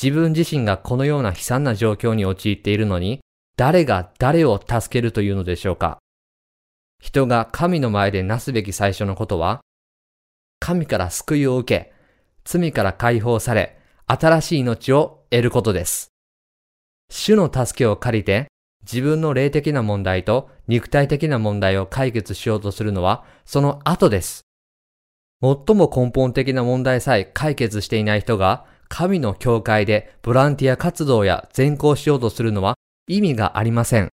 [0.00, 3.20] 自分自身がこのような悲惨な状況に陥っているのに、
[3.56, 5.98] 誰が誰を助けるというのでしょうか？
[7.00, 9.60] 人が神の前でなすべき最初のことは、
[10.60, 11.92] 神から救いを受け、
[12.44, 16.08] 罪から解放され、新しい命を得ることです。
[17.10, 18.46] 主の助けを借りて、
[18.82, 24.42] 自分の霊的な問題と肉体的な問題を解決しようとするのは、その後です。
[25.42, 32.76] 最も根本的な問題さえ解決していない人が、神の教会でボランティア活動や善行しようとするのは
[33.08, 34.10] 意味がありません。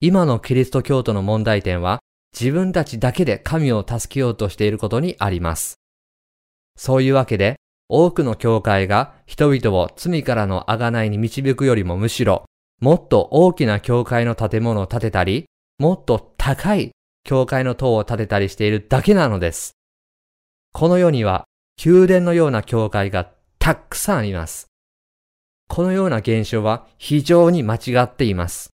[0.00, 2.00] 今のキリスト教徒の問題点は、
[2.32, 5.74] 自分たちだけで神を助けようとしていることにあります。
[6.76, 7.56] そういうわけで、
[7.90, 12.46] 多くの教会が人々を罪からの贖いに導くよりもむしろ、
[12.80, 15.44] もっと大きな教会の建物を建てたり、
[15.78, 19.74] もっと高い教会の塔を建てたりしているだけなのです。
[20.72, 21.44] この世には
[21.84, 24.66] 宮殿のような教会がたくさんあります。
[25.68, 28.70] このような現象は非常に間違っています。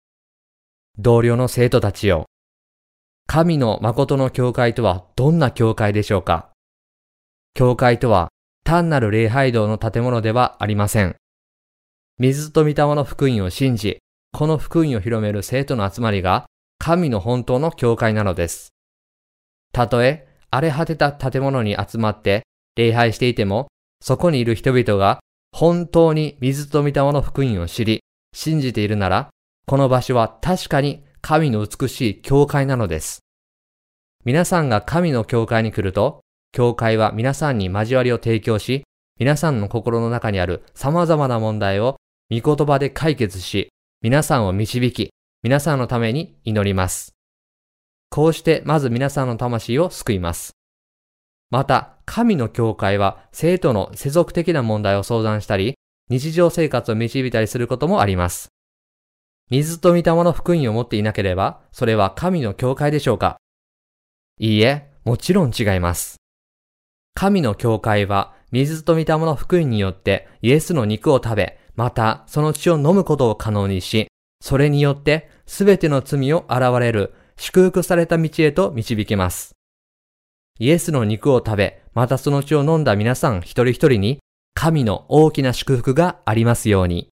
[0.99, 2.26] 同僚の生徒たちよ。
[3.26, 6.51] 神の誠の教会とはどんな教会でしょうか
[7.55, 8.28] 教会とは
[8.64, 11.16] 単なる礼拝堂の建物ではありません。
[12.18, 13.99] 水と御霊の福音を信じ、
[14.32, 16.47] この福音を広める生徒の集まりが
[16.78, 18.70] 神の本当の教会なのです。
[19.72, 22.42] たとえ荒れ果てた建物に集まって
[22.76, 23.68] 礼拝していても、
[24.01, 25.20] そこにいる人々が
[25.53, 28.01] 本当に水と御霊の福音を知り、
[28.34, 29.30] 信じているなら、
[29.66, 33.20] この場所は確かに神の美しい教会なのです。
[34.24, 36.20] 皆さんが神の教会に来ると、
[36.53, 38.82] 教会は皆さんに交わりを提供し、
[39.18, 41.97] 皆さんの心の中にある様々な問題を
[42.30, 43.68] 御言葉で解決し、
[44.03, 45.11] 皆さんを導き、
[45.42, 47.15] 皆さんのために祈ります。
[48.09, 50.52] こうしてまず皆さんの魂を救います。
[51.50, 55.74] また、神の教会は生徒の世俗的な問題を相談したり、
[56.09, 58.48] 日常生活を導いたりすることもあります。
[59.50, 63.36] 水と御霊の福音を持っていなければ、それは神の教会でしょうか？
[64.38, 66.16] いいえ、もちろん違います。
[67.14, 74.09] 神の教会は、水と御霊の福音によってイエスの肉を食べ、またその血を飲むことを可能にし、
[74.40, 79.57] それによってすべての罪を現れる祝福された道へと導きます。
[80.59, 84.18] イエスの肉を食べ、またその血を飲んだ皆さん一人一人に、
[84.55, 87.09] 神の大きな祝福がありますように。